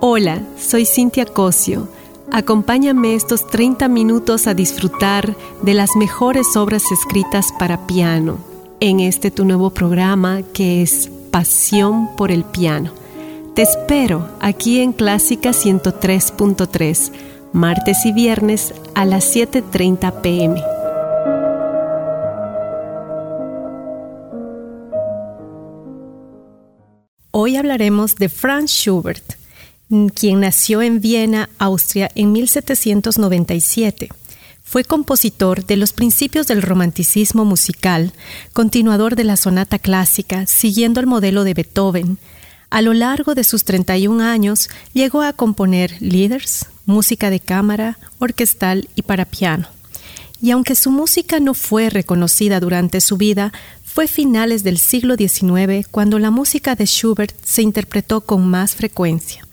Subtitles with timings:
[0.00, 1.88] Hola, soy Cintia Cosio.
[2.30, 8.36] Acompáñame estos 30 minutos a disfrutar de las mejores obras escritas para piano
[8.80, 12.92] en este tu nuevo programa que es Pasión por el Piano.
[13.54, 17.12] Te espero aquí en Clásica 103.3,
[17.54, 20.62] martes y viernes a las 7.30 pm.
[27.30, 29.35] Hoy hablaremos de Franz Schubert
[29.88, 34.08] quien nació en Viena, Austria, en 1797.
[34.62, 38.12] Fue compositor de los principios del romanticismo musical,
[38.52, 42.18] continuador de la sonata clásica, siguiendo el modelo de Beethoven.
[42.68, 48.88] A lo largo de sus 31 años llegó a componer lieders, música de cámara, orquestal
[48.96, 49.68] y para piano.
[50.42, 53.52] Y aunque su música no fue reconocida durante su vida,
[53.84, 59.46] fue finales del siglo XIX cuando la música de Schubert se interpretó con más frecuencia.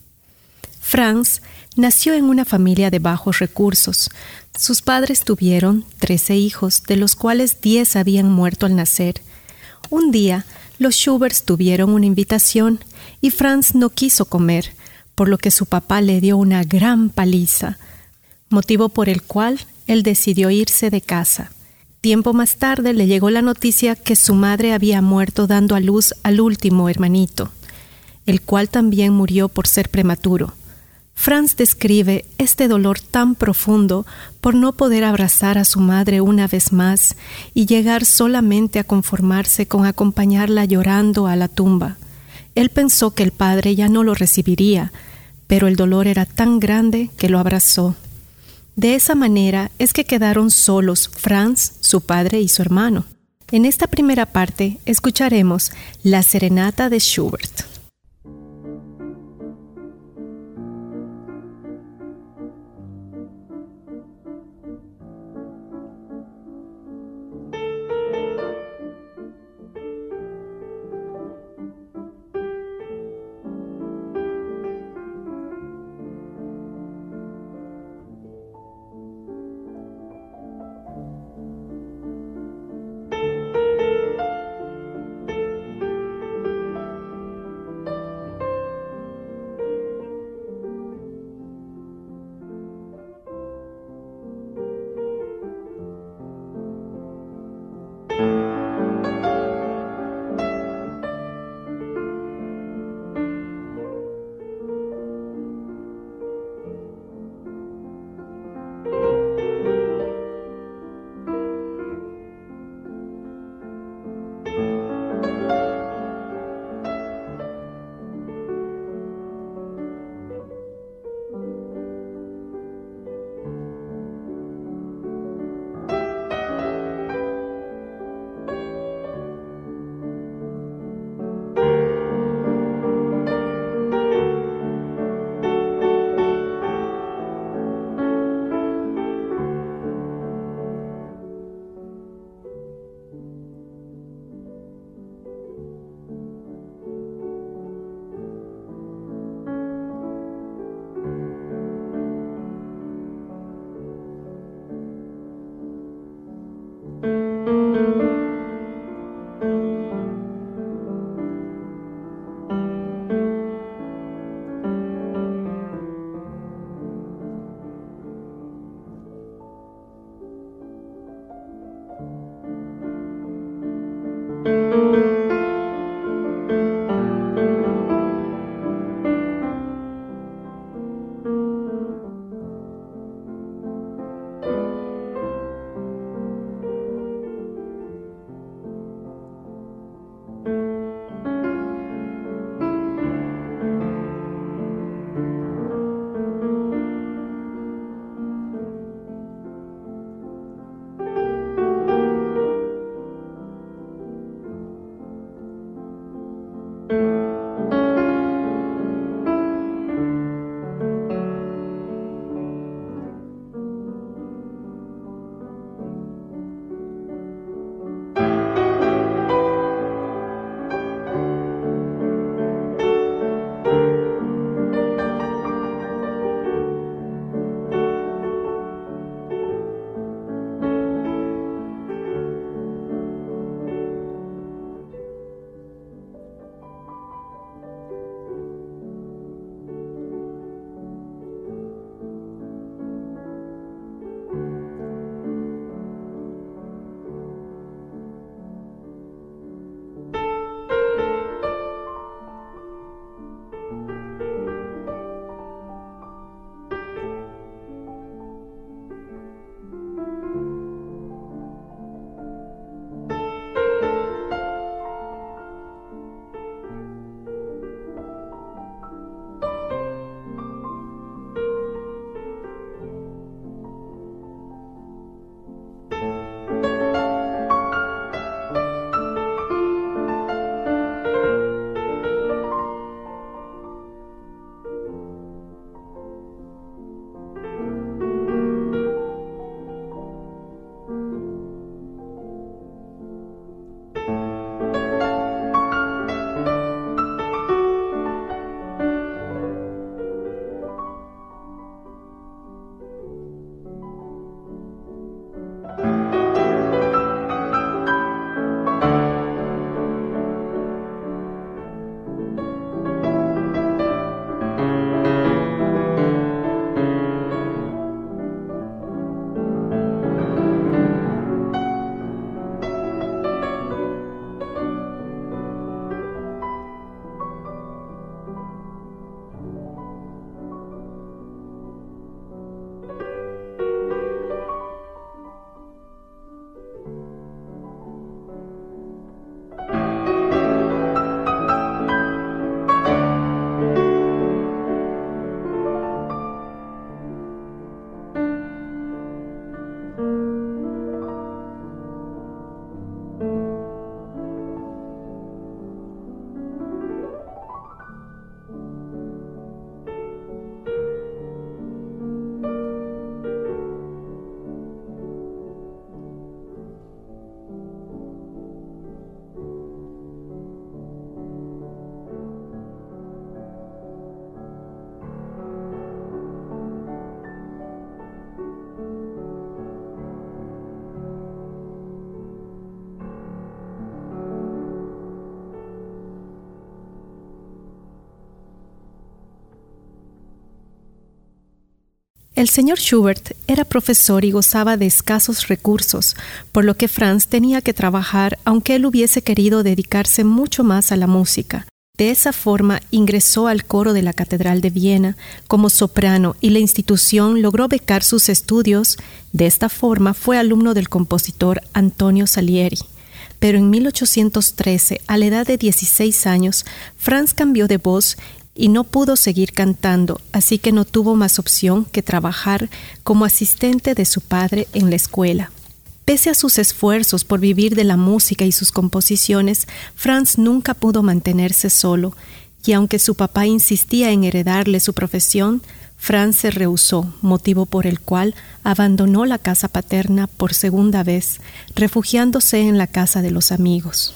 [0.83, 1.41] Franz
[1.75, 4.11] nació en una familia de bajos recursos.
[4.55, 9.21] Sus padres tuvieron trece hijos, de los cuales diez habían muerto al nacer.
[9.89, 10.45] Un día,
[10.77, 12.79] los Schuberts tuvieron una invitación
[13.21, 14.75] y Franz no quiso comer,
[15.15, 17.79] por lo que su papá le dio una gran paliza,
[18.49, 21.51] motivo por el cual él decidió irse de casa.
[22.01, 26.13] Tiempo más tarde le llegó la noticia que su madre había muerto dando a luz
[26.23, 27.51] al último hermanito,
[28.25, 30.53] el cual también murió por ser prematuro.
[31.15, 34.05] Franz describe este dolor tan profundo
[34.41, 37.15] por no poder abrazar a su madre una vez más
[37.53, 41.97] y llegar solamente a conformarse con acompañarla llorando a la tumba.
[42.55, 44.91] Él pensó que el padre ya no lo recibiría,
[45.47, 47.95] pero el dolor era tan grande que lo abrazó.
[48.75, 53.05] De esa manera es que quedaron solos Franz, su padre y su hermano.
[53.51, 57.72] En esta primera parte escucharemos la serenata de Schubert.
[392.43, 396.17] El señor Schubert era profesor y gozaba de escasos recursos,
[396.51, 400.97] por lo que Franz tenía que trabajar aunque él hubiese querido dedicarse mucho más a
[400.97, 401.65] la música.
[401.97, 405.15] De esa forma ingresó al coro de la Catedral de Viena
[405.47, 408.97] como soprano y la institución logró becar sus estudios.
[409.31, 412.79] De esta forma fue alumno del compositor Antonio Salieri.
[413.39, 416.65] Pero en 1813, a la edad de 16 años,
[416.97, 418.17] Franz cambió de voz
[418.55, 422.69] y no pudo seguir cantando, así que no tuvo más opción que trabajar
[423.03, 425.51] como asistente de su padre en la escuela.
[426.05, 431.01] Pese a sus esfuerzos por vivir de la música y sus composiciones, Franz nunca pudo
[431.01, 432.15] mantenerse solo,
[432.65, 435.61] y aunque su papá insistía en heredarle su profesión,
[435.97, 441.39] Franz se rehusó, motivo por el cual abandonó la casa paterna por segunda vez,
[441.75, 444.15] refugiándose en la casa de los amigos.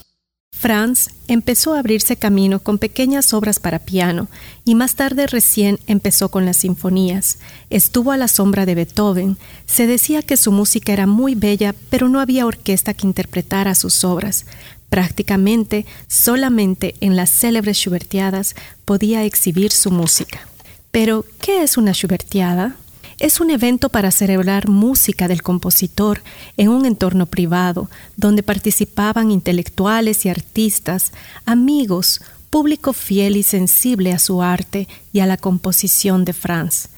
[0.57, 4.27] Franz empezó a abrirse camino con pequeñas obras para piano
[4.65, 7.37] y más tarde recién empezó con las sinfonías.
[7.69, 9.37] Estuvo a la sombra de Beethoven.
[9.67, 14.03] Se decía que su música era muy bella, pero no había orquesta que interpretara sus
[14.03, 14.47] obras.
[14.89, 20.39] Prácticamente solamente en las célebres Schubertiadas podía exhibir su música.
[20.89, 22.75] Pero, ¿qué es una Schubertiada?
[23.19, 26.21] Es un evento para celebrar música del compositor
[26.55, 31.11] en un entorno privado, donde participaban intelectuales y artistas,
[31.45, 36.89] amigos, público fiel y sensible a su arte y a la composición de Franz.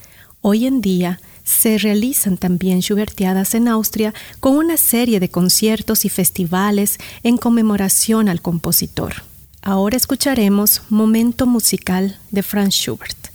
[0.42, 6.08] Hoy en día se realizan también Schubertiadas en Austria con una serie de conciertos y
[6.08, 9.22] festivales en conmemoración al compositor.
[9.62, 13.29] Ahora escucharemos Momento musical de Franz Schubert.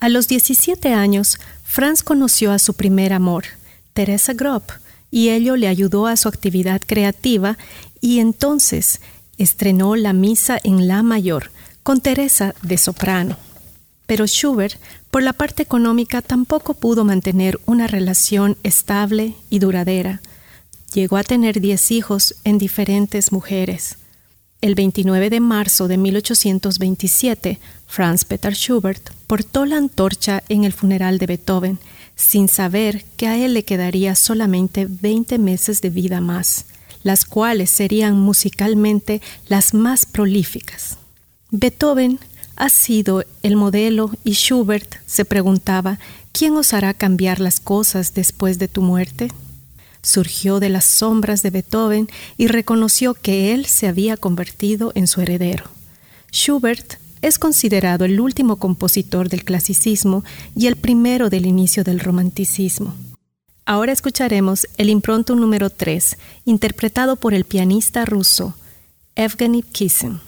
[0.00, 3.44] A los 17 años, Franz conoció a su primer amor,
[3.92, 4.70] Teresa Gropp,
[5.10, 7.58] y ello le ayudó a su actividad creativa
[8.00, 9.00] y entonces
[9.36, 11.50] estrenó la misa en La mayor
[11.82, 13.36] con Teresa de soprano.
[14.06, 14.80] Pero Schubert,
[15.10, 20.22] por la parte económica, tampoco pudo mantener una relación estable y duradera.
[20.94, 23.96] Llegó a tener diez hijos en diferentes mujeres.
[24.60, 31.16] El 29 de marzo de 1827, Franz Peter Schubert portó la antorcha en el funeral
[31.16, 31.78] de Beethoven,
[32.14, 36.66] sin saber que a él le quedaría solamente 20 meses de vida más,
[37.02, 40.98] las cuales serían musicalmente las más prolíficas.
[41.50, 42.18] Beethoven
[42.56, 45.98] ha sido el modelo y Schubert se preguntaba,
[46.32, 49.28] ¿quién osará cambiar las cosas después de tu muerte?
[50.02, 55.20] Surgió de las sombras de Beethoven y reconoció que él se había convertido en su
[55.20, 55.64] heredero.
[56.32, 62.94] Schubert es considerado el último compositor del clasicismo y el primero del inicio del romanticismo.
[63.66, 68.54] Ahora escucharemos el impronto número 3, interpretado por el pianista ruso
[69.16, 70.20] Evgeny Kissin.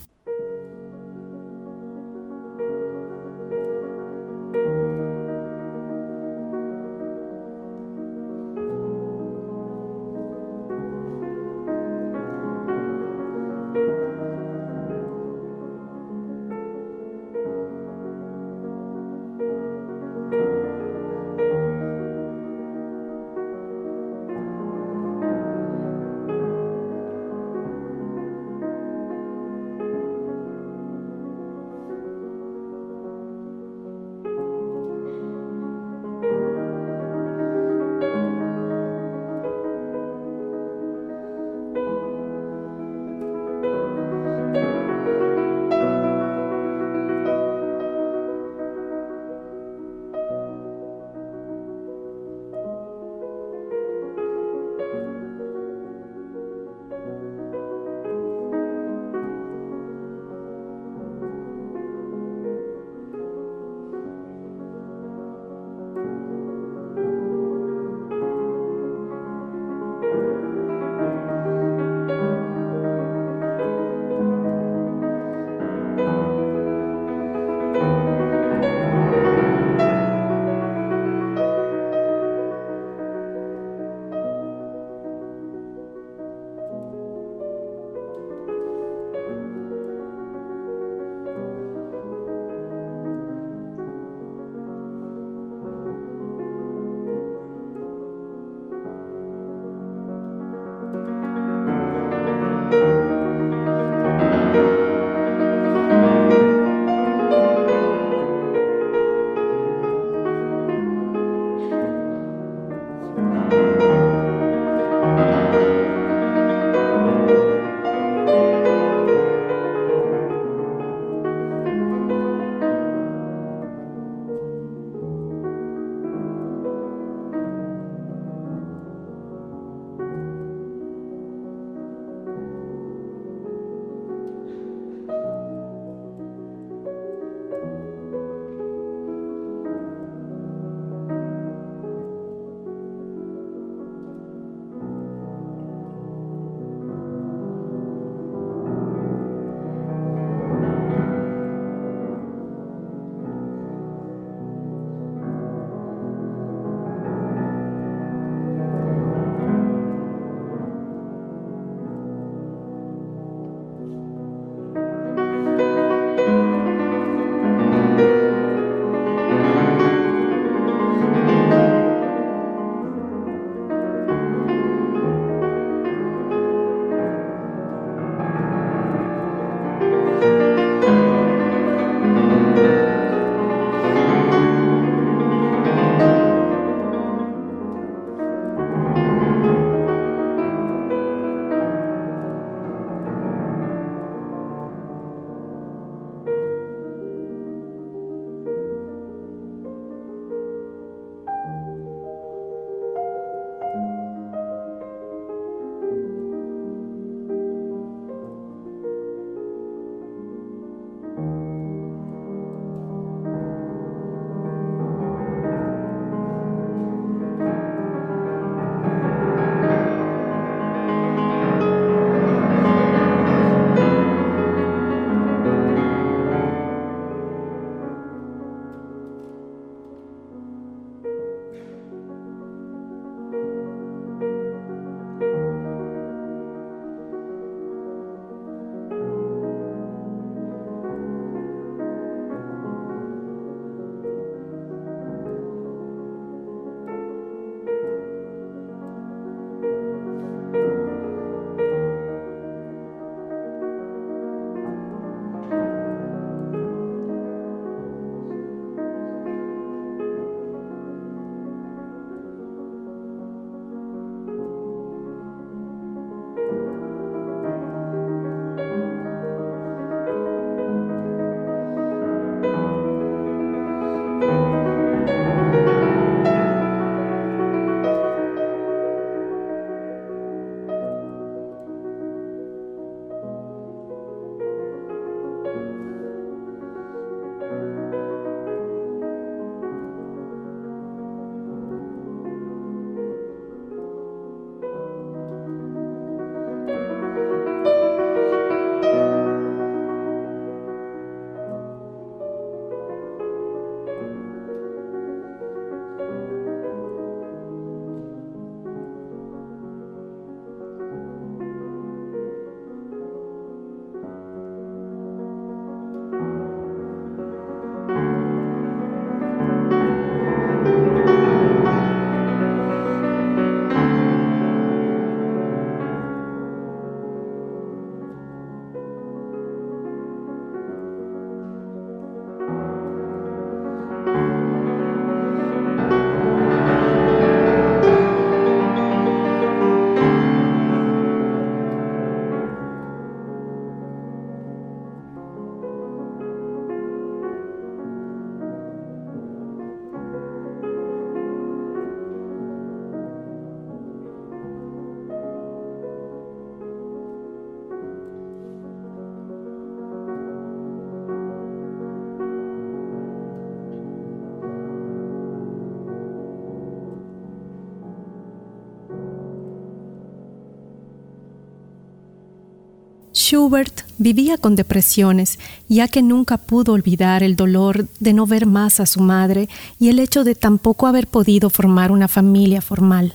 [373.33, 378.79] Schubert vivía con depresiones, ya que nunca pudo olvidar el dolor de no ver más
[378.79, 379.49] a su madre
[379.81, 383.15] y el hecho de tampoco haber podido formar una familia formal.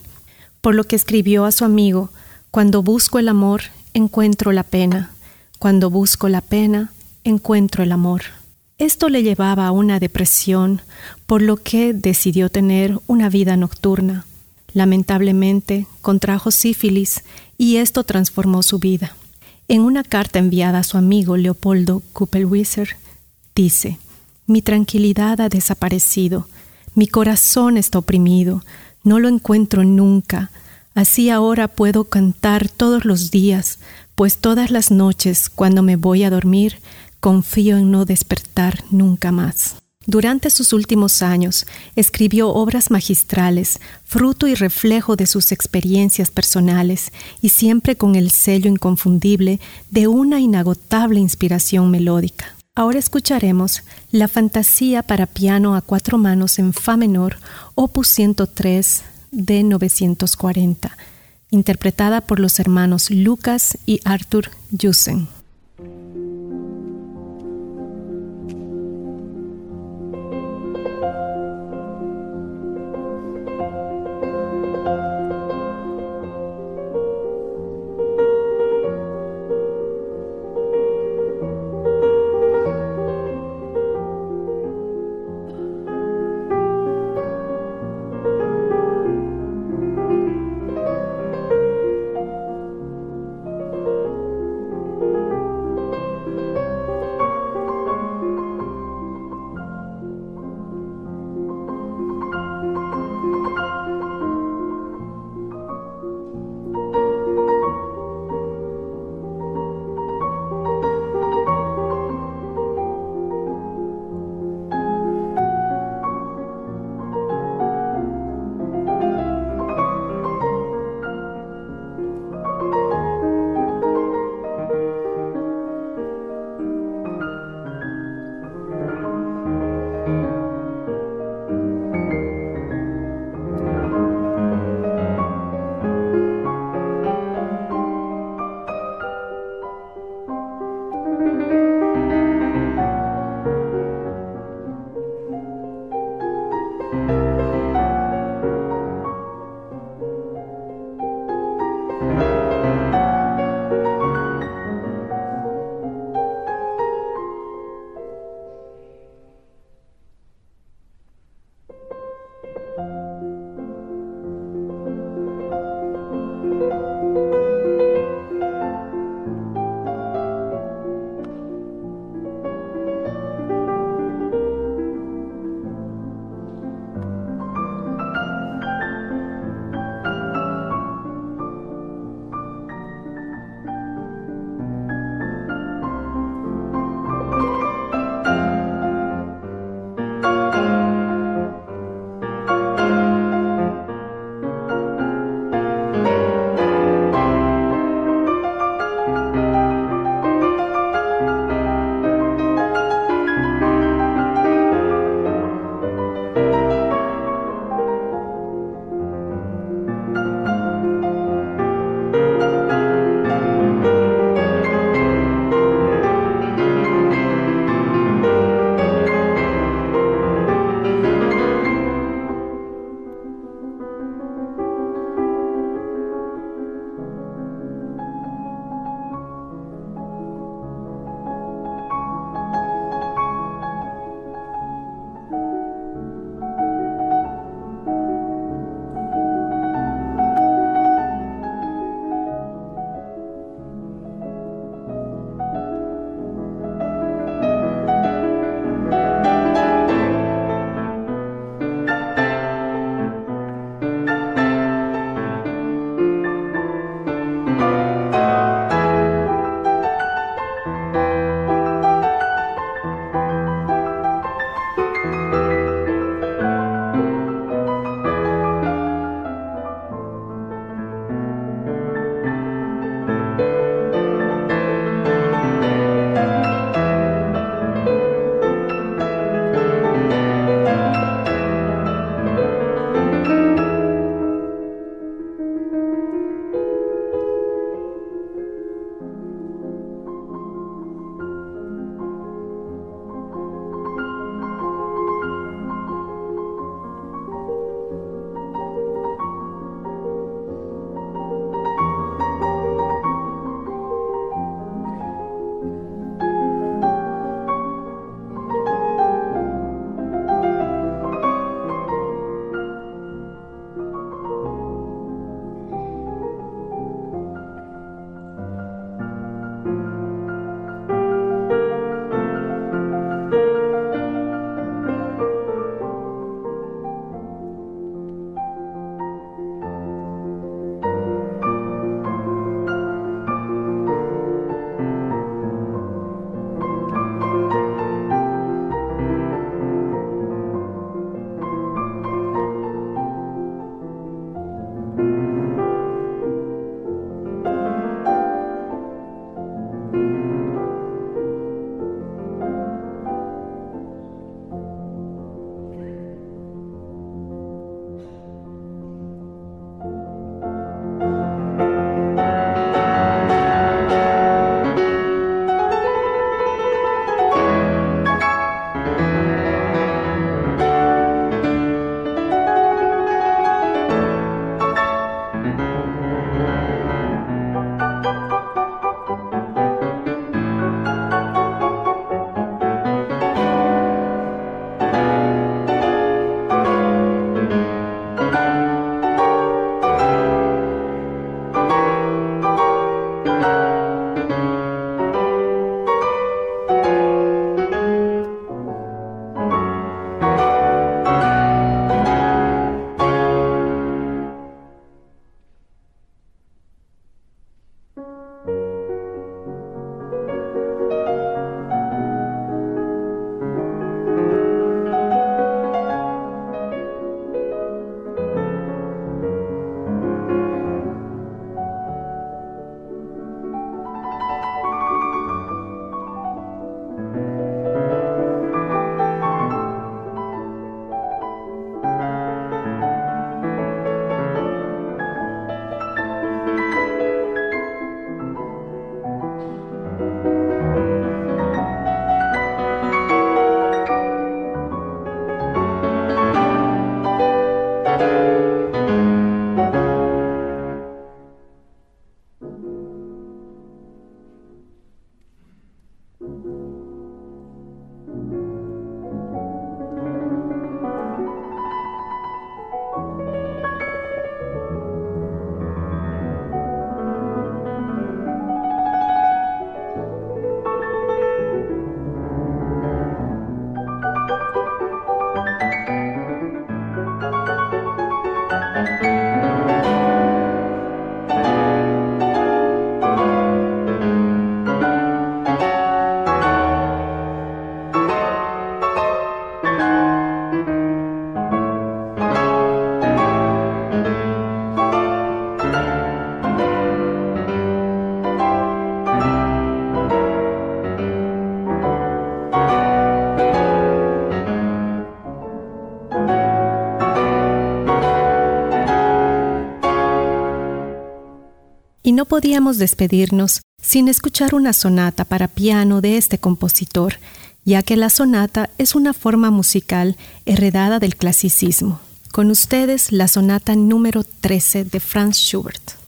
[0.59, 2.09] Por lo que escribió a su amigo,
[2.49, 3.61] Cuando busco el amor,
[3.93, 5.11] encuentro la pena.
[5.59, 6.91] Cuando busco la pena,
[7.23, 8.23] encuentro el amor.
[8.79, 10.81] Esto le llevaba a una depresión,
[11.27, 14.25] por lo que decidió tener una vida nocturna.
[14.73, 17.23] Lamentablemente, contrajo sífilis
[17.59, 19.13] y esto transformó su vida.
[19.69, 22.95] En una carta enviada a su amigo Leopoldo Kuppelwieser,
[23.53, 23.97] dice:
[24.45, 26.47] Mi tranquilidad ha desaparecido,
[26.95, 28.63] mi corazón está oprimido,
[29.03, 30.51] no lo encuentro nunca.
[30.95, 33.79] Así ahora puedo cantar todos los días,
[34.15, 36.79] pues todas las noches, cuando me voy a dormir,
[37.19, 39.75] confío en no despertar nunca más.
[40.09, 41.65] Durante sus últimos años
[41.97, 48.69] escribió obras magistrales, fruto y reflejo de sus experiencias personales y siempre con el sello
[48.69, 49.59] inconfundible
[49.91, 52.55] de una inagotable inspiración melódica.
[52.73, 57.37] Ahora escucharemos la fantasía para piano a cuatro manos en Fa menor,
[57.75, 60.97] opus 103 de 940,
[61.49, 65.27] interpretada por los hermanos Lucas y Arthur Jussen.
[512.17, 517.19] No podíamos despedirnos sin escuchar una sonata para piano de este compositor,
[517.63, 521.99] ya que la sonata es una forma musical heredada del clasicismo.
[522.31, 526.06] Con ustedes la sonata número 13 de Franz Schubert.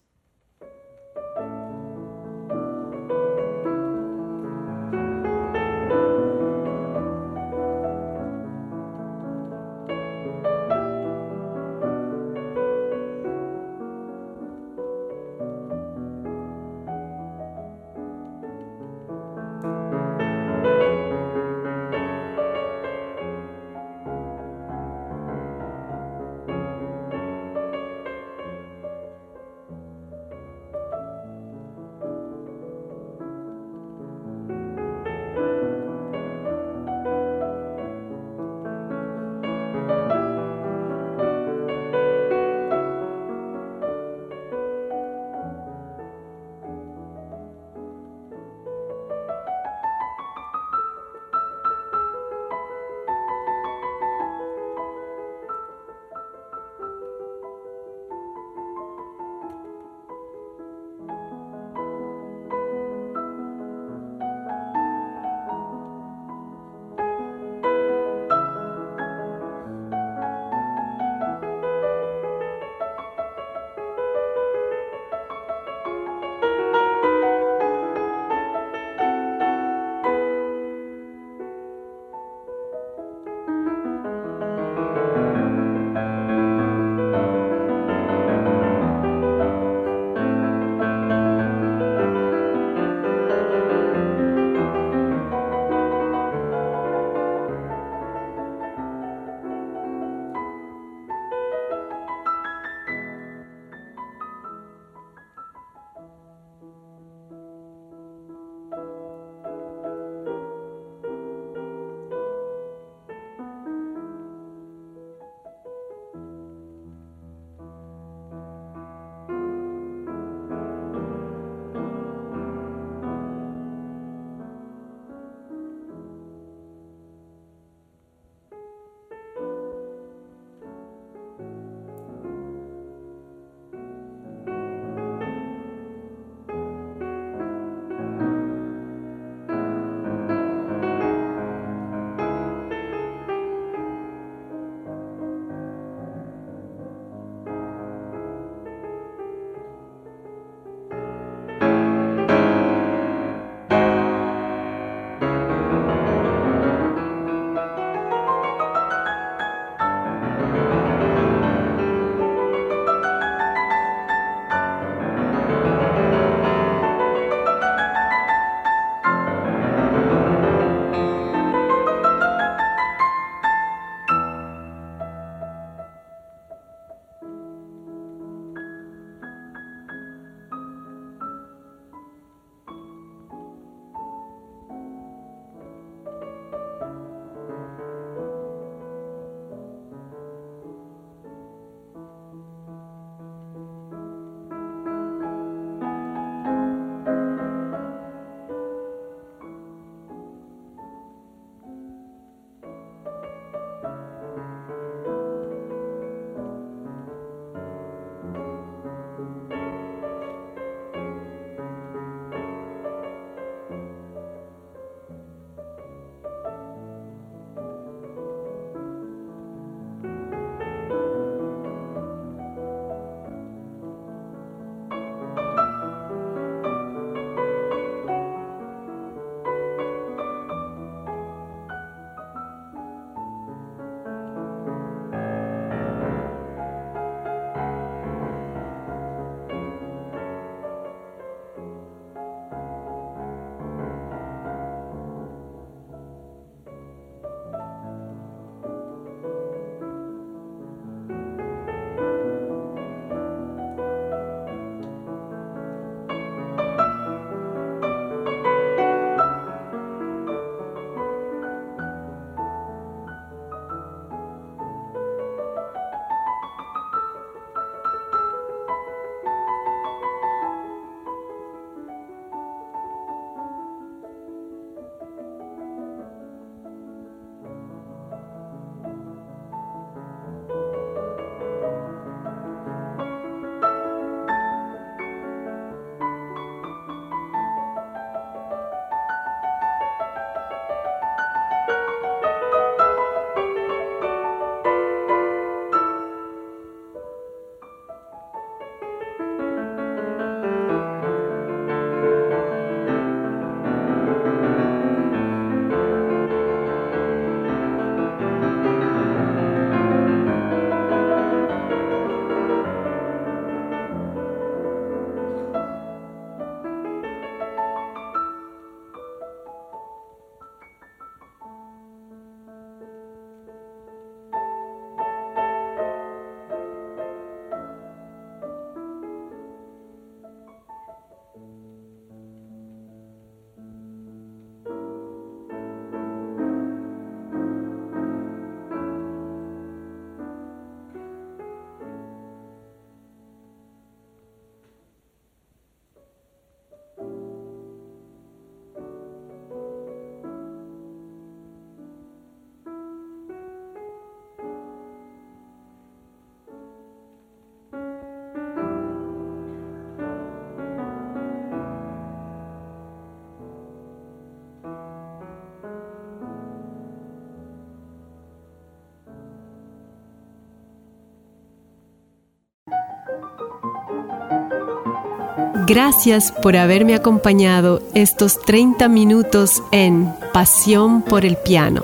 [375.69, 381.83] Gracias por haberme acompañado estos 30 minutos en Pasión por el Piano.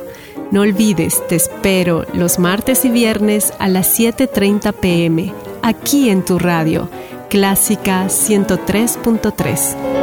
[0.50, 6.40] No olvides, te espero los martes y viernes a las 7.30 pm, aquí en tu
[6.40, 6.90] radio,
[7.30, 9.95] Clásica 103.3.